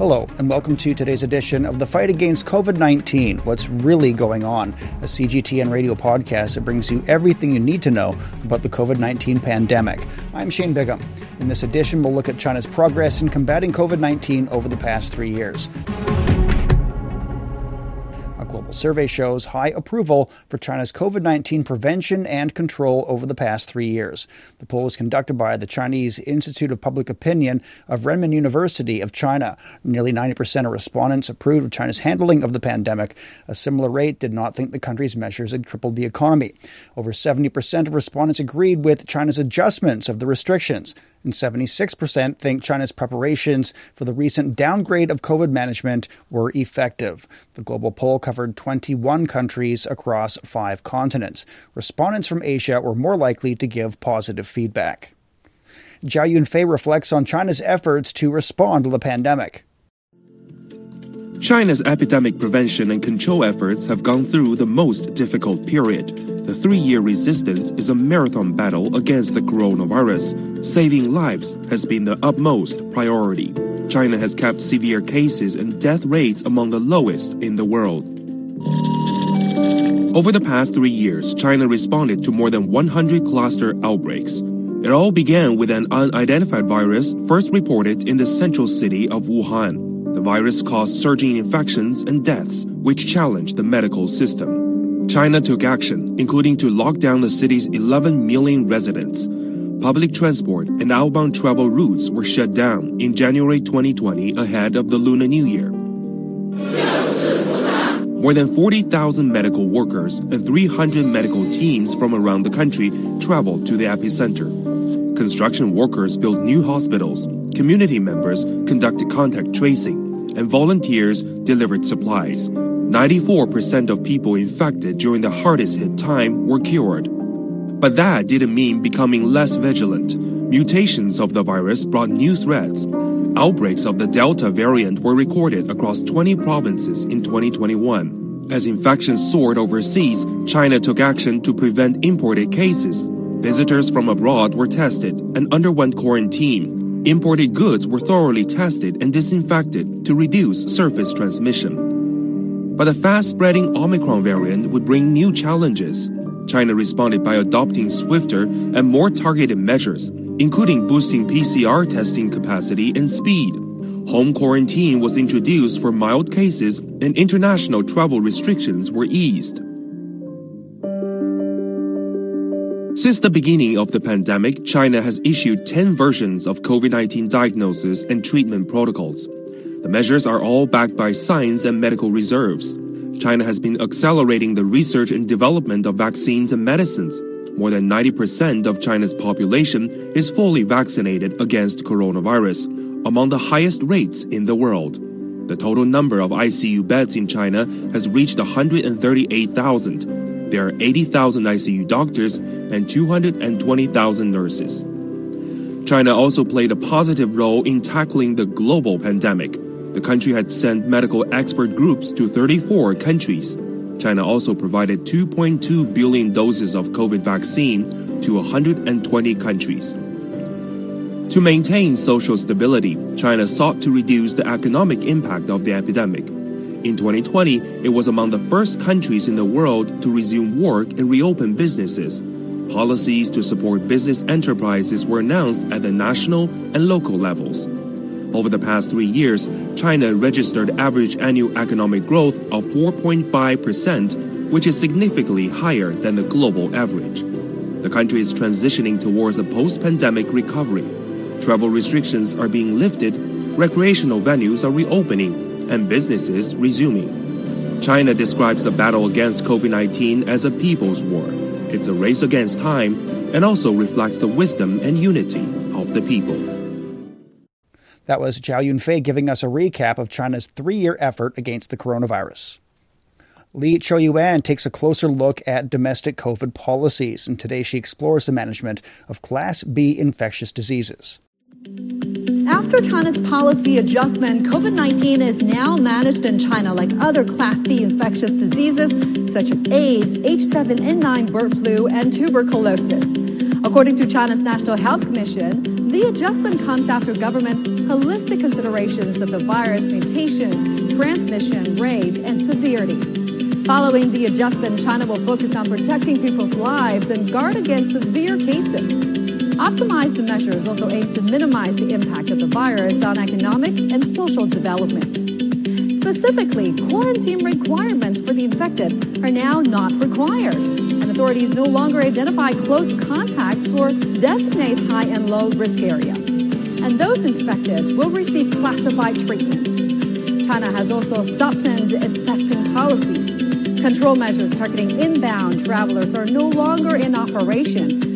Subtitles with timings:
[0.00, 4.44] Hello, and welcome to today's edition of the fight against COVID 19 What's Really Going
[4.44, 4.72] On,
[5.02, 8.98] a CGTN radio podcast that brings you everything you need to know about the COVID
[8.98, 10.00] 19 pandemic.
[10.32, 11.02] I'm Shane Bigham.
[11.38, 15.12] In this edition, we'll look at China's progress in combating COVID 19 over the past
[15.12, 15.68] three years
[18.50, 23.68] global survey shows high approval for China's COVID 19 prevention and control over the past
[23.68, 24.26] three years.
[24.58, 29.12] The poll was conducted by the Chinese Institute of Public Opinion of Renmin University of
[29.12, 29.56] China.
[29.84, 33.16] Nearly 90% of respondents approved of China's handling of the pandemic.
[33.46, 36.54] A similar rate did not think the country's measures had crippled the economy.
[36.96, 42.92] Over 70% of respondents agreed with China's adjustments of the restrictions and 76% think China's
[42.92, 47.28] preparations for the recent downgrade of COVID management were effective.
[47.54, 51.44] The global poll covered 21 countries across five continents.
[51.74, 55.14] Respondents from Asia were more likely to give positive feedback.
[56.06, 59.64] Jiao Yunfei reflects on China's efforts to respond to the pandemic.
[61.38, 66.08] China's epidemic prevention and control efforts have gone through the most difficult period.
[66.46, 70.64] The three year resistance is a marathon battle against the coronavirus.
[70.64, 73.52] Saving lives has been the utmost priority.
[73.88, 78.19] China has kept severe cases and death rates among the lowest in the world.
[80.20, 84.40] Over the past three years, China responded to more than 100 cluster outbreaks.
[84.84, 90.12] It all began with an unidentified virus first reported in the central city of Wuhan.
[90.12, 95.08] The virus caused surging infections and deaths, which challenged the medical system.
[95.08, 99.26] China took action, including to lock down the city's 11 million residents.
[99.80, 104.98] Public transport and outbound travel routes were shut down in January 2020 ahead of the
[104.98, 106.89] Lunar New Year.
[108.20, 113.78] More than 40,000 medical workers and 300 medical teams from around the country traveled to
[113.78, 115.16] the epicenter.
[115.16, 122.50] Construction workers built new hospitals, community members conducted contact tracing, and volunteers delivered supplies.
[122.50, 127.08] 94% of people infected during the hardest hit time were cured.
[127.80, 130.18] But that didn't mean becoming less vigilant.
[130.18, 132.86] Mutations of the virus brought new threats.
[133.36, 138.19] Outbreaks of the Delta variant were recorded across 20 provinces in 2021.
[138.50, 143.06] As infections soared overseas, China took action to prevent imported cases.
[143.40, 150.04] Visitors from abroad were tested and underwent quarantine Imported goods were thoroughly tested and disinfected
[150.04, 152.76] to reduce surface transmission.
[152.76, 156.10] But the fast spreading Omicron variant would bring new challenges.
[156.46, 163.08] China responded by adopting swifter and more targeted measures, including boosting PCR testing capacity and
[163.08, 163.56] speed.
[164.10, 169.58] Home quarantine was introduced for mild cases, and international travel restrictions were eased.
[172.98, 178.02] Since the beginning of the pandemic, China has issued 10 versions of COVID 19 diagnosis
[178.02, 179.28] and treatment protocols.
[179.82, 182.76] The measures are all backed by science and medical reserves.
[183.20, 187.22] China has been accelerating the research and development of vaccines and medicines.
[187.56, 194.24] More than 90% of China's population is fully vaccinated against coronavirus, among the highest rates
[194.24, 194.98] in the world.
[195.48, 201.86] The total number of ICU beds in China has reached 138,000 there are 80,000 ICU
[201.86, 204.84] doctors and 220,000 nurses.
[205.88, 209.52] China also played a positive role in tackling the global pandemic.
[209.94, 213.56] The country had sent medical expert groups to 34 countries.
[214.00, 219.96] China also provided 2.2 billion doses of COVID vaccine to 120 countries.
[221.30, 226.26] To maintain social stability, China sought to reduce the economic impact of the epidemic.
[226.26, 231.08] In 2020, it was among the first countries in the world to resume work and
[231.08, 232.20] reopen businesses.
[232.72, 237.68] Policies to support business enterprises were announced at the national and local levels.
[238.34, 239.48] Over the past three years,
[239.80, 246.74] China registered average annual economic growth of 4.5%, which is significantly higher than the global
[246.74, 247.20] average.
[247.82, 250.99] The country is transitioning towards a post pandemic recovery.
[251.40, 253.16] Travel restrictions are being lifted,
[253.56, 257.80] recreational venues are reopening, and businesses resuming.
[257.80, 261.24] China describes the battle against COVID 19 as a people's war.
[261.72, 262.94] It's a race against time
[263.34, 265.40] and also reflects the wisdom and unity
[265.74, 266.36] of the people.
[268.06, 271.76] That was Jiao Yunfei giving us a recap of China's three year effort against the
[271.76, 272.58] coronavirus.
[273.52, 278.32] Li Chunyuan takes a closer look at domestic COVID policies, and today she explores the
[278.32, 281.18] management of Class B infectious diseases.
[282.50, 287.84] After China's policy adjustment, COVID 19 is now managed in China like other Class B
[287.84, 288.90] infectious diseases
[289.32, 293.12] such as AIDS, H7N9 bird flu, and tuberculosis.
[293.64, 299.38] According to China's National Health Commission, The adjustment comes after government's holistic considerations of the
[299.38, 303.00] virus mutations, transmission rate, and severity.
[303.64, 309.19] Following the adjustment, China will focus on protecting people's lives and guard against severe cases.
[309.60, 314.46] Optimized measures also aim to minimize the impact of the virus on economic and social
[314.46, 315.14] development.
[315.98, 322.54] Specifically, quarantine requirements for the infected are now not required, and authorities no longer identify
[322.54, 326.26] close contacts or designate high and low risk areas.
[326.28, 330.46] And those infected will receive classified treatment.
[330.46, 333.26] China has also softened its testing policies.
[333.82, 338.09] Control measures targeting inbound travelers are no longer in operation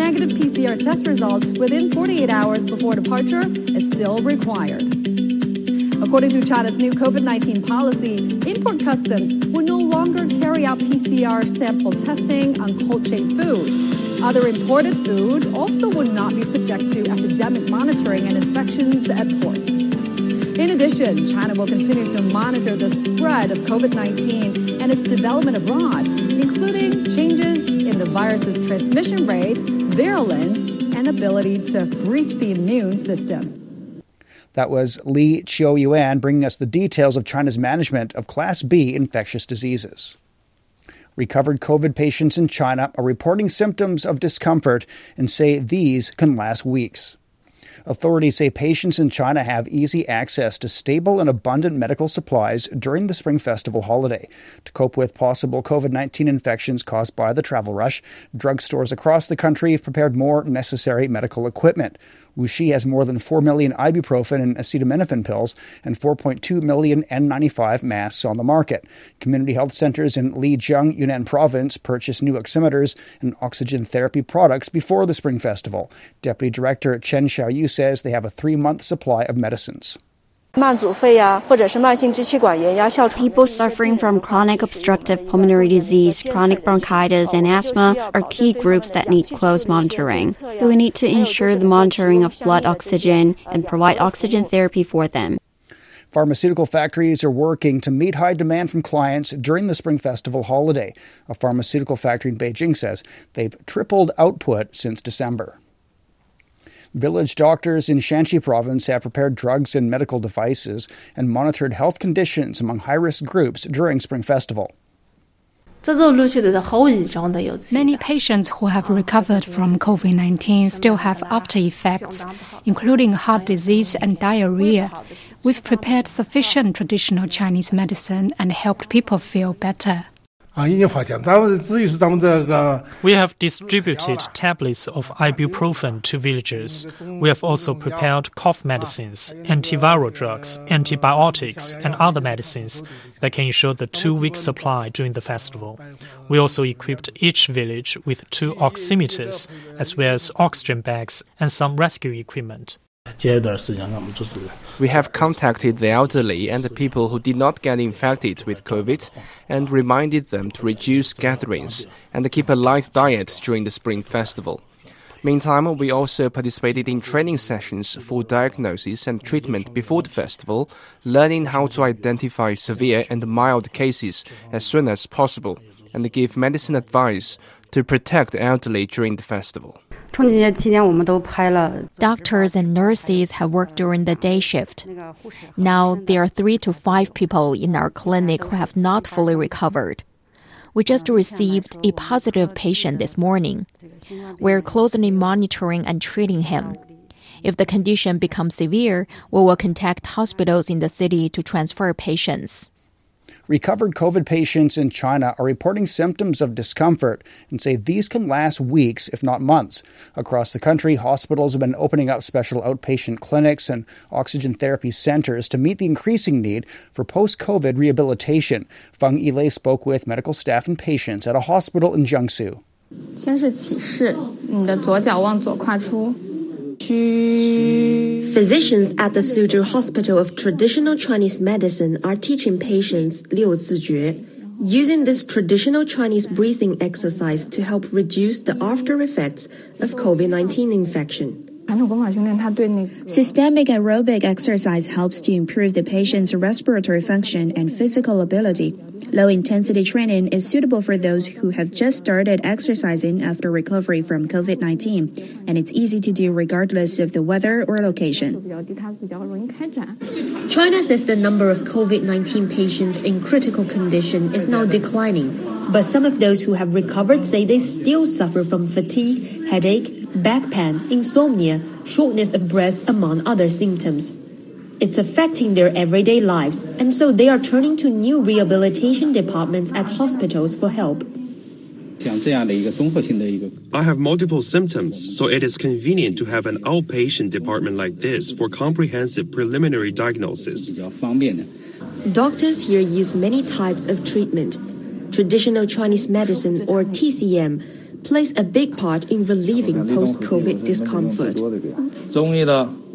[0.00, 3.42] negative PCR test results within 48 hours before departure
[3.76, 4.80] is still required.
[6.02, 8.16] According to China's new COVID 19 policy,
[8.48, 14.22] import customs will no longer carry out PCR sample testing on cold chain food.
[14.22, 19.76] Other imported food also would not be subject to epidemic monitoring and inspections at ports.
[19.76, 25.58] In addition, China will continue to monitor the spread of COVID 19 and its development
[25.58, 26.06] abroad,
[26.40, 34.02] including changes in the virus's transmission rate, virulence, and ability to breach the immune system.
[34.54, 39.46] That was Li Qiu-yuan bringing us the details of China's management of Class B infectious
[39.46, 40.18] diseases.
[41.14, 46.64] Recovered COVID patients in China are reporting symptoms of discomfort and say these can last
[46.64, 47.16] weeks.
[47.86, 53.06] Authorities say patients in China have easy access to stable and abundant medical supplies during
[53.06, 54.28] the Spring Festival holiday.
[54.64, 58.02] To cope with possible COVID 19 infections caused by the travel rush,
[58.36, 61.96] drugstores across the country have prepared more necessary medical equipment.
[62.36, 65.54] Wuxi has more than 4 million ibuprofen and acetaminophen pills
[65.84, 68.84] and 4.2 million N95 masks on the market.
[69.20, 75.06] Community health centers in Lijiang, Yunnan province purchased new oximeters and oxygen therapy products before
[75.06, 75.90] the Spring Festival.
[76.22, 79.98] Deputy Director Chen Xiaoyu says they have a three month supply of medicines.
[83.14, 89.08] People suffering from chronic obstructive pulmonary disease, chronic bronchitis, and asthma are key groups that
[89.08, 90.32] need close monitoring.
[90.50, 95.06] So we need to ensure the monitoring of blood oxygen and provide oxygen therapy for
[95.06, 95.38] them.
[96.10, 100.92] Pharmaceutical factories are working to meet high demand from clients during the Spring Festival holiday.
[101.28, 105.59] A pharmaceutical factory in Beijing says they've tripled output since December.
[106.94, 112.60] Village doctors in Shanxi province have prepared drugs and medical devices and monitored health conditions
[112.60, 114.72] among high risk groups during Spring Festival.
[117.72, 122.26] Many patients who have recovered from COVID 19 still have after effects,
[122.66, 124.90] including heart disease and diarrhea.
[125.44, 130.06] We've prepared sufficient traditional Chinese medicine and helped people feel better.
[133.02, 136.86] We have distributed tablets of ibuprofen to villagers.
[137.00, 142.82] We have also prepared cough medicines, antiviral drugs, antibiotics, and other medicines
[143.20, 145.78] that can ensure the two week supply during the festival.
[146.28, 149.46] We also equipped each village with two oximeters,
[149.78, 152.76] as well as oxygen bags and some rescue equipment.
[154.78, 159.10] We have contacted the elderly and the people who did not get infected with COVID
[159.48, 164.60] and reminded them to reduce gatherings and keep a light diet during the Spring Festival.
[165.22, 170.70] Meantime, we also participated in training sessions for diagnosis and treatment before the festival,
[171.04, 175.58] learning how to identify severe and mild cases as soon as possible
[175.92, 177.36] and give medicine advice
[177.70, 179.82] to protect elderly during the festival.
[181.98, 184.86] Doctors and nurses have worked during the day shift.
[185.56, 190.02] Now there are three to five people in our clinic who have not fully recovered.
[190.74, 193.66] We just received a positive patient this morning.
[194.38, 196.76] We're closely monitoring and treating him.
[197.42, 202.70] If the condition becomes severe, we will contact hospitals in the city to transfer patients.
[203.49, 208.59] Recovered COVID patients in China are reporting symptoms of discomfort and say these can last
[208.59, 209.83] weeks, if not months.
[210.15, 215.47] Across the country, hospitals have been opening up special outpatient clinics and oxygen therapy centers
[215.49, 218.65] to meet the increasing need for post COVID rehabilitation.
[218.91, 222.59] Feng Yilei spoke with medical staff and patients at a hospital in Jiangsu.
[223.17, 224.15] 先是起势，
[224.47, 226.13] 你的左脚往左跨出。
[226.80, 228.24] Physicians
[228.96, 234.26] at the Suzhou Hospital of Traditional Chinese Medicine are teaching patients Liu Zijue,
[234.58, 239.44] using this traditional Chinese breathing exercise to help reduce the after effects
[239.78, 241.49] of COVID 19 infection.
[243.06, 248.72] Systemic aerobic exercise helps to improve the patient's respiratory function and physical ability.
[249.12, 254.26] Low intensity training is suitable for those who have just started exercising after recovery from
[254.26, 258.42] COVID 19, and it's easy to do regardless of the weather or location.
[260.50, 265.38] China says the number of COVID 19 patients in critical condition is now declining,
[265.72, 270.50] but some of those who have recovered say they still suffer from fatigue, headache, back
[270.50, 274.12] pain, insomnia, shortness of breath, among other symptoms.
[274.80, 279.88] It's affecting their everyday lives, and so they are turning to new rehabilitation departments at
[279.88, 281.04] hospitals for help.
[283.74, 288.32] I have multiple symptoms, so it is convenient to have an outpatient department like this
[288.32, 290.70] for comprehensive preliminary diagnosis.
[292.12, 294.56] Doctors here use many types of treatment.
[295.12, 301.36] Traditional Chinese medicine, or TCM, plays a big part in relieving post COVID discomfort.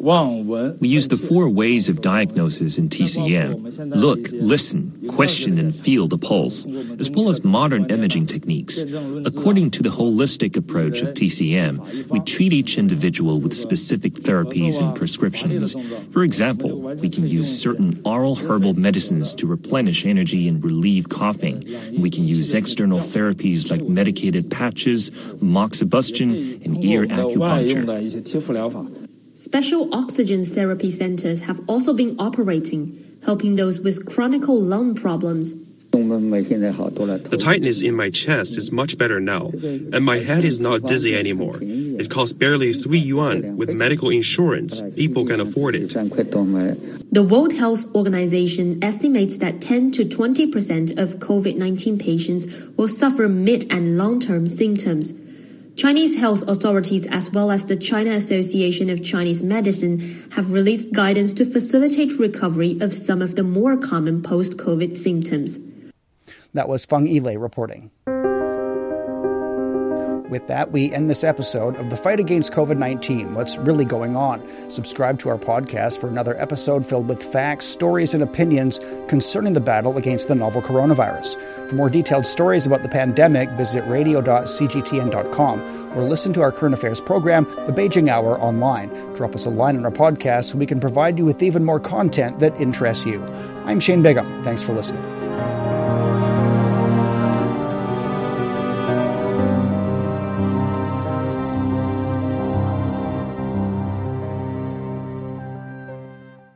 [0.05, 6.19] We use the four ways of diagnosis in TCM look, listen, question, and feel the
[6.19, 6.67] pulse,
[6.99, 8.83] as well as modern imaging techniques.
[8.83, 14.95] According to the holistic approach of TCM, we treat each individual with specific therapies and
[14.95, 15.75] prescriptions.
[16.13, 21.63] For example, we can use certain oral herbal medicines to replenish energy and relieve coughing.
[21.97, 25.09] We can use external therapies like medicated patches,
[25.41, 29.04] moxibustion, and ear acupuncture.
[29.35, 35.53] Special oxygen therapy centers have also been operating, helping those with chronic lung problems.
[35.91, 41.17] The tightness in my chest is much better now, and my head is not dizzy
[41.17, 41.57] anymore.
[41.61, 43.57] It costs barely 3 yuan.
[43.57, 45.89] With medical insurance, people can afford it.
[47.11, 53.27] The World Health Organization estimates that 10 to 20% of COVID 19 patients will suffer
[53.27, 55.13] mid and long term symptoms.
[55.75, 59.99] Chinese health authorities, as well as the China Association of Chinese Medicine,
[60.31, 65.59] have released guidance to facilitate recovery of some of the more common post COVID symptoms.
[66.53, 67.91] That was Feng Yilei reporting.
[70.29, 73.35] With that, we end this episode of the fight against COVID 19.
[73.35, 74.41] What's really going on?
[74.69, 79.59] Subscribe to our podcast for another episode filled with facts, stories, and opinions concerning the
[79.59, 81.69] battle against the novel coronavirus.
[81.69, 86.99] For more detailed stories about the pandemic, visit radio.cgtn.com or listen to our current affairs
[86.99, 88.89] program, The Beijing Hour, online.
[89.13, 91.79] Drop us a line on our podcast so we can provide you with even more
[91.79, 93.23] content that interests you.
[93.65, 94.43] I'm Shane Bigham.
[94.43, 95.24] Thanks for listening.